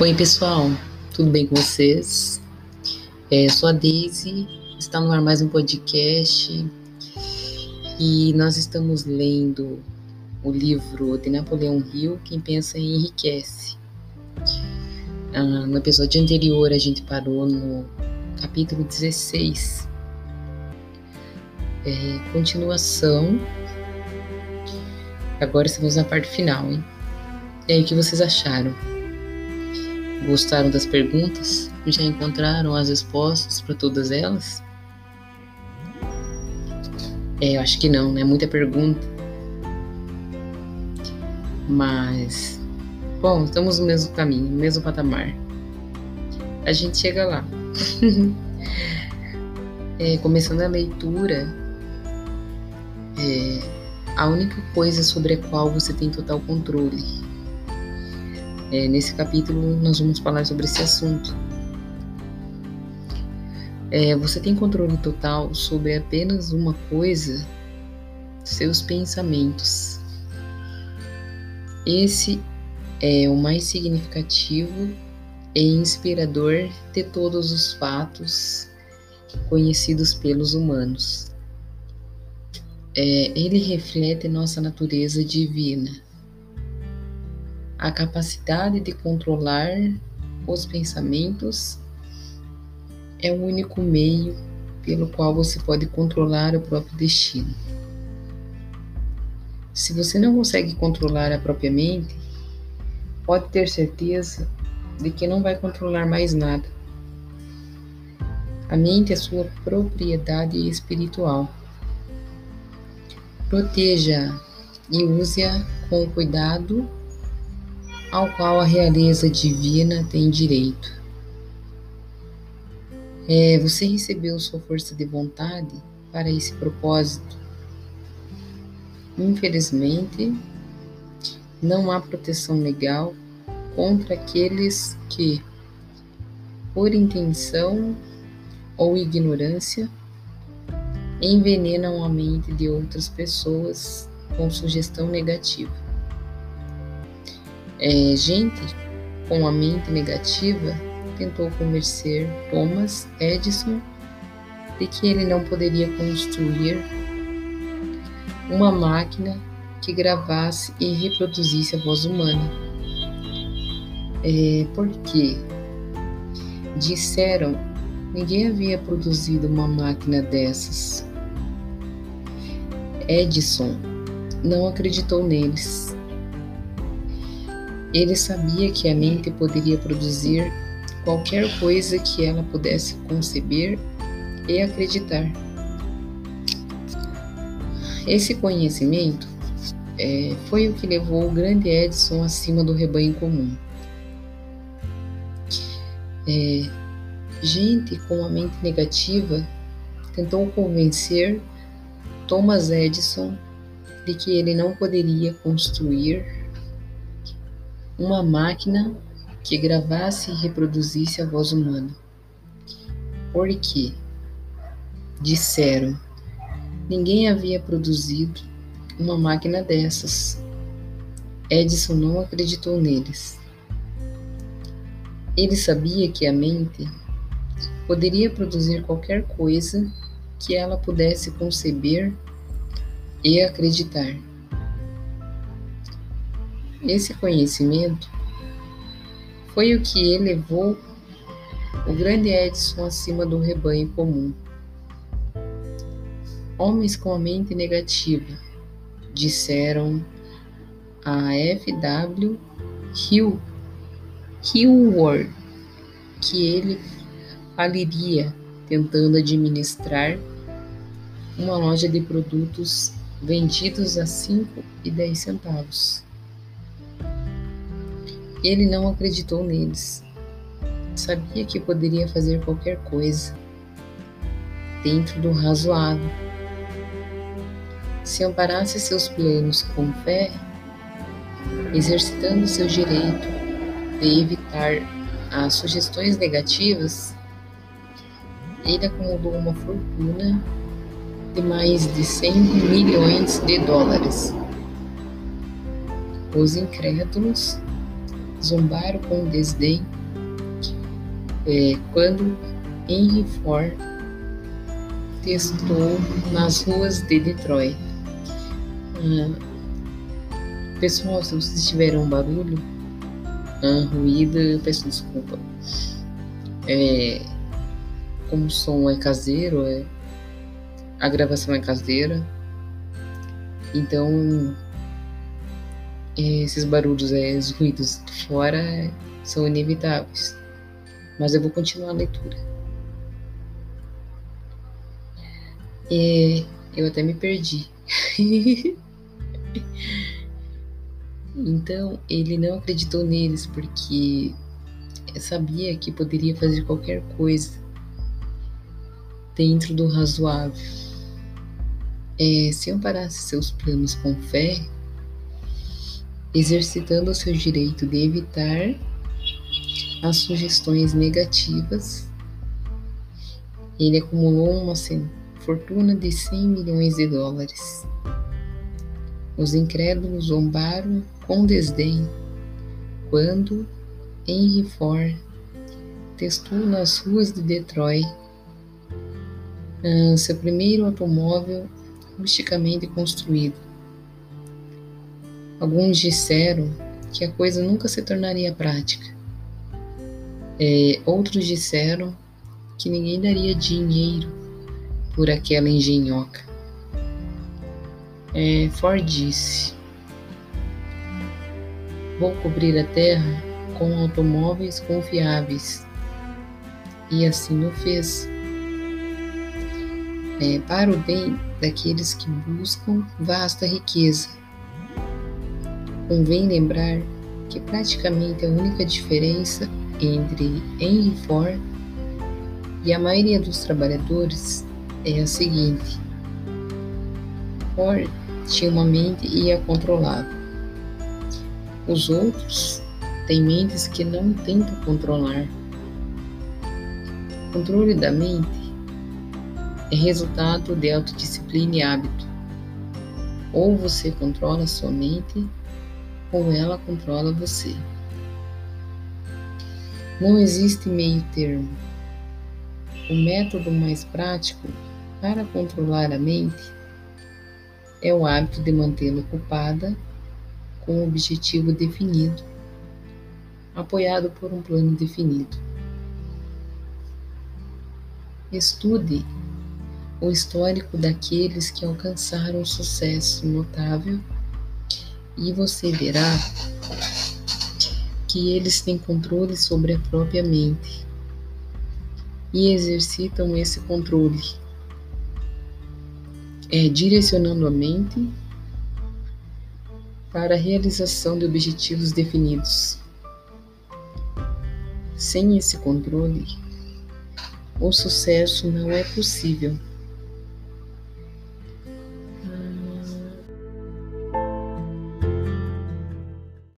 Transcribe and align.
Oi, 0.00 0.14
pessoal, 0.14 0.70
tudo 1.12 1.28
bem 1.28 1.44
com 1.44 1.56
vocês? 1.56 2.40
É, 3.32 3.48
sou 3.48 3.68
a 3.68 3.72
Daisy, 3.72 4.46
está 4.78 5.00
no 5.00 5.10
ar 5.10 5.20
mais 5.20 5.42
um 5.42 5.48
podcast 5.48 6.64
e 7.98 8.32
nós 8.34 8.56
estamos 8.56 9.04
lendo 9.04 9.82
o 10.44 10.52
livro 10.52 11.18
de 11.18 11.28
Napoleão 11.28 11.82
Hill, 11.92 12.16
Quem 12.24 12.38
Pensa 12.38 12.78
Enriquece. 12.78 13.76
Ah, 15.34 15.42
no 15.42 15.76
episódio 15.76 16.22
anterior, 16.22 16.72
a 16.72 16.78
gente 16.78 17.02
parou 17.02 17.48
no 17.48 17.84
capítulo 18.40 18.84
16. 18.84 19.88
É, 21.84 22.32
continuação. 22.32 23.36
Agora 25.40 25.66
estamos 25.66 25.96
na 25.96 26.04
parte 26.04 26.28
final, 26.28 26.70
hein? 26.70 26.84
E 27.66 27.72
aí, 27.72 27.82
o 27.82 27.84
que 27.84 27.96
vocês 27.96 28.20
acharam? 28.20 28.72
Gostaram 30.26 30.70
das 30.70 30.84
perguntas? 30.84 31.70
Já 31.86 32.02
encontraram 32.02 32.74
as 32.74 32.88
respostas 32.88 33.60
para 33.60 33.74
todas 33.74 34.10
elas? 34.10 34.62
É, 37.40 37.56
eu 37.56 37.60
acho 37.60 37.78
que 37.78 37.88
não, 37.88 38.12
né? 38.12 38.24
Muita 38.24 38.46
pergunta. 38.48 39.06
Mas, 41.68 42.60
bom, 43.20 43.44
estamos 43.44 43.78
no 43.78 43.86
mesmo 43.86 44.12
caminho, 44.12 44.50
no 44.50 44.56
mesmo 44.56 44.82
patamar. 44.82 45.34
A 46.66 46.72
gente 46.72 46.98
chega 46.98 47.24
lá. 47.24 47.44
é, 49.98 50.16
começando 50.18 50.62
a 50.62 50.68
leitura, 50.68 51.46
é, 53.18 53.60
a 54.16 54.26
única 54.26 54.60
coisa 54.74 55.02
sobre 55.02 55.34
a 55.34 55.38
qual 55.38 55.70
você 55.70 55.92
tem 55.92 56.10
total 56.10 56.40
controle 56.40 57.27
é, 58.70 58.86
nesse 58.86 59.14
capítulo, 59.14 59.76
nós 59.76 59.98
vamos 59.98 60.18
falar 60.18 60.44
sobre 60.44 60.66
esse 60.66 60.82
assunto. 60.82 61.34
É, 63.90 64.14
você 64.16 64.38
tem 64.40 64.54
controle 64.54 64.96
total 64.98 65.54
sobre 65.54 65.96
apenas 65.96 66.52
uma 66.52 66.74
coisa, 66.90 67.46
seus 68.44 68.82
pensamentos. 68.82 69.98
Esse 71.86 72.40
é 73.00 73.28
o 73.30 73.36
mais 73.36 73.64
significativo 73.64 74.90
e 75.54 75.68
inspirador 75.68 76.68
de 76.92 77.04
todos 77.04 77.50
os 77.50 77.72
fatos 77.74 78.68
conhecidos 79.48 80.12
pelos 80.12 80.52
humanos. 80.52 81.32
É, 82.94 83.32
ele 83.38 83.58
reflete 83.58 84.28
nossa 84.28 84.60
natureza 84.60 85.24
divina 85.24 86.07
a 87.78 87.92
capacidade 87.92 88.80
de 88.80 88.92
controlar 88.92 89.70
os 90.46 90.66
pensamentos 90.66 91.78
é 93.20 93.32
o 93.32 93.44
único 93.44 93.80
meio 93.80 94.36
pelo 94.82 95.08
qual 95.08 95.34
você 95.34 95.60
pode 95.60 95.86
controlar 95.86 96.56
o 96.56 96.60
próprio 96.60 96.96
destino. 96.96 97.54
Se 99.72 99.92
você 99.92 100.18
não 100.18 100.34
consegue 100.34 100.74
controlar 100.74 101.30
a 101.30 101.38
própria 101.38 101.70
mente, 101.70 102.16
pode 103.24 103.48
ter 103.50 103.68
certeza 103.68 104.48
de 105.00 105.10
que 105.10 105.28
não 105.28 105.40
vai 105.40 105.56
controlar 105.56 106.06
mais 106.06 106.34
nada. 106.34 106.64
A 108.68 108.76
mente 108.76 109.12
é 109.12 109.16
sua 109.16 109.44
propriedade 109.62 110.68
espiritual. 110.68 111.48
Proteja 113.48 114.34
e 114.90 115.04
use-a 115.04 115.64
com 115.88 116.08
cuidado 116.10 116.88
ao 118.10 118.30
qual 118.32 118.60
a 118.60 118.64
realeza 118.64 119.28
divina 119.28 120.06
tem 120.10 120.30
direito. 120.30 120.96
É, 123.28 123.58
você 123.58 123.86
recebeu 123.86 124.38
sua 124.38 124.58
força 124.60 124.94
de 124.94 125.04
vontade 125.04 125.74
para 126.10 126.30
esse 126.30 126.54
propósito. 126.54 127.36
Infelizmente, 129.18 130.34
não 131.60 131.90
há 131.90 132.00
proteção 132.00 132.58
legal 132.60 133.14
contra 133.76 134.14
aqueles 134.14 134.96
que, 135.10 135.42
por 136.72 136.94
intenção 136.94 137.94
ou 138.76 138.96
ignorância, 138.96 139.90
envenenam 141.20 142.02
a 142.02 142.08
mente 142.08 142.52
de 142.52 142.68
outras 142.68 143.08
pessoas 143.08 144.08
com 144.36 144.48
sugestão 144.50 145.08
negativa. 145.08 145.87
É, 147.80 148.16
gente 148.16 148.60
com 149.28 149.46
a 149.46 149.52
mente 149.52 149.90
negativa 149.90 150.74
tentou 151.16 151.50
convencer 151.52 152.28
Thomas 152.50 153.06
Edison 153.20 153.80
de 154.78 154.86
que 154.86 155.08
ele 155.08 155.24
não 155.24 155.44
poderia 155.44 155.88
construir 155.96 156.78
uma 158.50 158.72
máquina 158.72 159.36
que 159.82 159.92
gravasse 159.92 160.72
e 160.80 160.92
reproduzisse 160.92 161.76
a 161.76 161.78
voz 161.80 162.04
humana. 162.04 162.50
É, 164.24 164.66
porque 164.74 165.36
disseram 166.76 167.56
ninguém 168.12 168.48
havia 168.48 168.78
produzido 168.78 169.46
uma 169.46 169.68
máquina 169.68 170.22
dessas. 170.22 171.06
Edison 173.06 173.76
não 174.42 174.66
acreditou 174.66 175.24
neles 175.24 175.96
ele 177.92 178.14
sabia 178.14 178.70
que 178.70 178.88
a 178.88 178.94
mente 178.94 179.30
poderia 179.30 179.78
produzir 179.78 180.52
qualquer 181.04 181.58
coisa 181.58 181.98
que 181.98 182.24
ela 182.24 182.42
pudesse 182.42 182.94
conceber 183.08 183.78
e 184.46 184.60
acreditar. 184.60 185.30
Esse 188.06 188.34
conhecimento 188.34 189.26
é, 189.98 190.34
foi 190.46 190.68
o 190.68 190.74
que 190.74 190.86
levou 190.86 191.28
o 191.28 191.30
grande 191.30 191.68
Edison 191.68 192.22
acima 192.22 192.62
do 192.62 192.72
rebanho 192.72 193.14
comum. 193.14 193.56
É, 196.26 196.70
gente 197.42 197.98
com 198.00 198.24
a 198.24 198.28
mente 198.28 198.54
negativa 198.62 199.46
tentou 200.14 200.46
convencer 200.48 201.40
Thomas 202.26 202.70
Edison 202.70 203.36
de 204.04 204.14
que 204.14 204.32
ele 204.32 204.54
não 204.54 204.74
poderia 204.74 205.32
construir 205.34 206.37
uma 207.98 208.22
máquina 208.22 208.96
que 209.42 209.58
gravasse 209.58 210.30
e 210.30 210.34
reproduzisse 210.34 211.20
a 211.20 211.26
voz 211.26 211.52
humana. 211.52 211.90
Porque, 213.32 213.92
disseram, 215.20 215.98
ninguém 216.88 217.28
havia 217.28 217.58
produzido 217.60 218.40
uma 218.98 219.18
máquina 219.18 219.62
dessas. 219.62 220.40
Edison 221.50 221.94
não 221.94 222.20
acreditou 222.20 222.80
neles. 222.80 223.38
Ele 225.36 225.56
sabia 225.56 226.10
que 226.10 226.26
a 226.26 226.32
mente 226.32 226.88
poderia 227.86 228.30
produzir 228.30 228.82
qualquer 228.82 229.24
coisa 229.24 229.90
que 230.38 230.54
ela 230.54 230.76
pudesse 230.76 231.30
conceber 231.32 232.12
e 233.24 233.40
acreditar. 233.40 234.27
Esse 236.82 237.12
conhecimento 237.14 238.08
foi 239.52 239.74
o 239.74 239.80
que 239.80 240.14
elevou 240.14 240.78
o 241.86 241.92
grande 241.94 242.28
Edison 242.28 242.84
acima 242.84 243.26
do 243.26 243.38
rebanho 243.38 243.88
comum. 243.90 244.32
Homens 246.56 246.96
com 246.96 247.12
a 247.12 247.18
mente 247.18 247.54
negativa 247.54 248.38
disseram 249.12 250.04
a 251.04 251.34
F.W. 251.34 252.38
Hill, 253.10 253.40
Hillward 254.54 255.30
que 256.20 256.46
ele 256.46 256.80
faliria 257.56 258.34
tentando 258.68 259.16
administrar 259.16 260.18
uma 261.38 261.56
loja 261.56 261.88
de 261.88 262.00
produtos 262.00 262.92
vendidos 263.22 263.96
a 263.96 264.06
5 264.06 264.62
e 264.84 264.90
10 264.90 265.18
centavos. 265.18 266.07
Ele 268.42 268.66
não 268.66 268.88
acreditou 268.88 269.44
neles. 269.44 270.02
Sabia 270.94 271.44
que 271.44 271.60
poderia 271.60 272.08
fazer 272.08 272.44
qualquer 272.44 272.76
coisa, 272.84 273.34
dentro 274.82 275.20
do 275.20 275.32
razoável. 275.32 276.10
Se 278.04 278.24
amparasse 278.24 278.80
seus 278.80 279.08
planos 279.08 279.62
com 279.74 279.92
fé, 280.04 280.30
exercitando 281.74 282.46
seu 282.46 282.66
direito 282.66 283.28
de 284.00 284.22
evitar 284.22 284.72
as 285.30 285.54
sugestões 285.54 286.16
negativas, 286.16 287.14
ele 288.64 288.86
acumulou 288.86 289.34
uma 289.34 289.54
fortuna 289.54 290.40
de 291.34 291.42
mais 291.42 291.92
de 291.94 292.04
100 292.04 292.34
milhões 292.34 293.38
de 293.40 293.58
dólares. 293.60 294.34
Os 296.34 296.56
incrédulos 296.56 297.58
zombaram 298.42 298.98
com 299.00 299.24
desdém 299.26 299.82
é, 301.46 301.78
quando 301.92 302.36
Henry 302.88 303.24
Ford 303.42 303.72
testou 305.22 305.98
nas 306.32 306.62
ruas 306.62 307.00
de 307.02 307.20
Detroit. 307.20 307.76
Ah, 308.96 309.30
pessoal, 310.80 311.22
se 311.22 311.34
vocês 311.34 311.68
tiveram 311.68 312.02
um 312.02 312.08
barulho, 312.08 312.58
ruído, 313.92 314.38
eu 314.38 314.60
peço 314.60 314.88
desculpa. 314.88 315.38
É, 316.66 317.20
como 318.28 318.46
o 318.46 318.50
som 318.50 318.88
é 318.90 318.96
caseiro, 318.96 319.62
é, 319.66 319.84
a 321.00 321.08
gravação 321.08 321.54
é 321.54 321.60
caseira, 321.60 322.24
então 323.74 324.54
esses 326.18 326.64
barulhos, 326.64 327.12
é, 327.12 327.36
os 327.36 327.52
ruídos 327.52 328.02
fora 328.26 328.92
são 329.22 329.46
inevitáveis. 329.46 330.36
Mas 331.18 331.34
eu 331.34 331.40
vou 331.40 331.50
continuar 331.50 331.90
a 331.90 331.94
leitura. 331.94 332.36
E 335.90 336.44
eu 336.76 336.86
até 336.86 337.02
me 337.02 337.14
perdi. 337.14 337.70
então 341.36 341.98
ele 342.08 342.36
não 342.36 342.58
acreditou 342.58 343.04
neles 343.04 343.46
porque 343.46 344.34
sabia 345.18 345.76
que 345.76 345.90
poderia 345.90 346.36
fazer 346.36 346.62
qualquer 346.64 347.02
coisa 347.16 347.52
dentro 349.34 349.74
do 349.74 349.86
razoável. 349.88 350.66
É, 352.20 352.50
se 352.52 352.70
amparasse 352.70 353.20
seus 353.20 353.52
planos 353.52 353.94
com 353.94 354.14
fé, 354.22 354.60
exercitando 356.34 357.14
seu 357.14 357.32
direito 357.32 357.86
de 357.86 358.04
evitar 358.04 358.74
as 360.02 360.16
sugestões 360.18 360.94
negativas, 360.94 362.08
ele 363.78 363.98
acumulou 363.98 364.62
uma 364.62 364.74
fortuna 365.40 365.94
de 365.94 366.10
100 366.10 366.48
milhões 366.48 366.96
de 366.96 367.06
dólares. 367.06 367.86
Os 369.36 369.54
incrédulos 369.54 370.26
zombaram 370.26 371.02
com 371.26 371.46
desdém 371.46 372.08
quando 373.08 373.66
Henry 374.26 374.64
Ford 374.64 375.16
testou 376.16 376.58
nas 376.58 376.98
ruas 376.98 377.32
de 377.32 377.40
Detroit 377.40 378.06
uh, 379.84 380.18
seu 380.18 380.36
primeiro 380.36 380.84
automóvel 380.84 381.68
rusticamente 382.18 382.86
construído. 382.88 383.67
Alguns 385.60 385.98
disseram 385.98 386.70
que 387.12 387.24
a 387.24 387.30
coisa 387.30 387.62
nunca 387.62 387.88
se 387.88 388.02
tornaria 388.02 388.52
prática. 388.52 389.06
É, 390.60 391.00
outros 391.04 391.46
disseram 391.46 392.16
que 392.78 392.88
ninguém 392.88 393.20
daria 393.20 393.54
dinheiro 393.54 394.28
por 395.14 395.28
aquela 395.30 395.68
engenhoca. 395.68 396.40
É, 398.34 398.68
Ford 398.74 399.04
disse: 399.04 399.74
Vou 402.20 402.32
cobrir 402.36 402.78
a 402.78 402.84
terra 402.84 403.42
com 403.78 403.96
automóveis 403.98 404.80
confiáveis. 404.80 405.86
E 407.10 407.26
assim 407.26 407.64
o 407.64 407.70
fez 407.72 408.28
é, 410.40 410.60
para 410.60 410.90
o 410.90 410.98
bem 410.98 411.38
daqueles 411.60 412.14
que 412.14 412.28
buscam 412.30 413.04
vasta 413.18 413.66
riqueza. 413.66 414.28
Convém 416.08 416.48
lembrar 416.48 417.02
que 417.50 417.60
praticamente 417.60 418.46
a 418.46 418.48
única 418.48 418.84
diferença 418.84 419.68
entre 420.00 420.62
Henry 420.80 421.14
Ford 421.26 421.60
e 422.84 422.92
a 422.94 422.98
maioria 422.98 423.38
dos 423.38 423.58
trabalhadores 423.58 424.64
é 425.04 425.20
a 425.20 425.26
seguinte: 425.26 425.98
Ford 427.74 428.08
tinha 428.46 428.70
uma 428.70 428.84
mente 428.84 429.26
e 429.26 429.52
a 429.52 429.60
controlava. 429.60 430.28
Os 431.86 432.08
outros 432.08 432.82
têm 433.26 433.42
mentes 433.42 433.86
que 433.86 434.02
não 434.02 434.32
tentam 434.32 434.74
controlar. 434.86 435.46
O 437.48 437.52
controle 437.52 437.94
da 437.94 438.10
mente 438.10 438.48
é 439.90 439.96
resultado 439.96 440.74
de 440.74 440.90
autodisciplina 440.90 441.76
e 441.76 441.82
hábito. 441.82 442.26
Ou 443.52 443.76
você 443.76 444.10
controla 444.10 444.66
sua 444.66 444.90
mente, 444.90 445.46
ou 446.32 446.52
ela 446.52 446.78
controla 446.78 447.32
você. 447.32 447.74
Não 450.20 450.38
existe 450.38 450.88
meio 450.88 451.22
termo. 451.34 451.68
O 453.08 453.14
método 453.14 453.70
mais 453.70 454.04
prático 454.04 454.68
para 455.20 455.44
controlar 455.46 456.12
a 456.12 456.18
mente 456.18 456.72
é 458.02 458.12
o 458.12 458.26
hábito 458.26 458.62
de 458.62 458.72
mantê-la 458.72 459.20
ocupada 459.20 459.96
com 460.80 461.00
um 461.00 461.04
objetivo 461.04 461.72
definido, 461.72 462.42
apoiado 463.74 464.30
por 464.30 464.52
um 464.52 464.60
plano 464.60 464.96
definido. 464.96 465.56
Estude 468.52 469.24
o 470.20 470.30
histórico 470.30 470.96
daqueles 470.96 471.70
que 471.70 471.84
alcançaram 471.84 472.64
sucesso 472.64 473.46
notável 473.46 474.20
e 475.38 475.52
você 475.52 475.92
verá 475.92 476.36
que 478.26 478.50
eles 478.50 478.80
têm 478.80 478.98
controle 478.98 479.56
sobre 479.56 479.94
a 479.94 479.98
própria 479.98 480.42
mente 480.42 481.06
e 482.52 482.72
exercitam 482.72 483.56
esse 483.56 483.80
controle, 483.80 484.42
é, 486.70 486.88
direcionando 486.88 487.66
a 487.66 487.70
mente 487.70 488.28
para 490.32 490.54
a 490.54 490.58
realização 490.58 491.38
de 491.38 491.46
objetivos 491.46 492.12
definidos. 492.12 492.98
Sem 495.16 495.56
esse 495.56 495.78
controle, 495.78 496.46
o 497.80 497.92
sucesso 497.92 498.70
não 498.70 498.90
é 498.90 499.04
possível. 499.04 499.78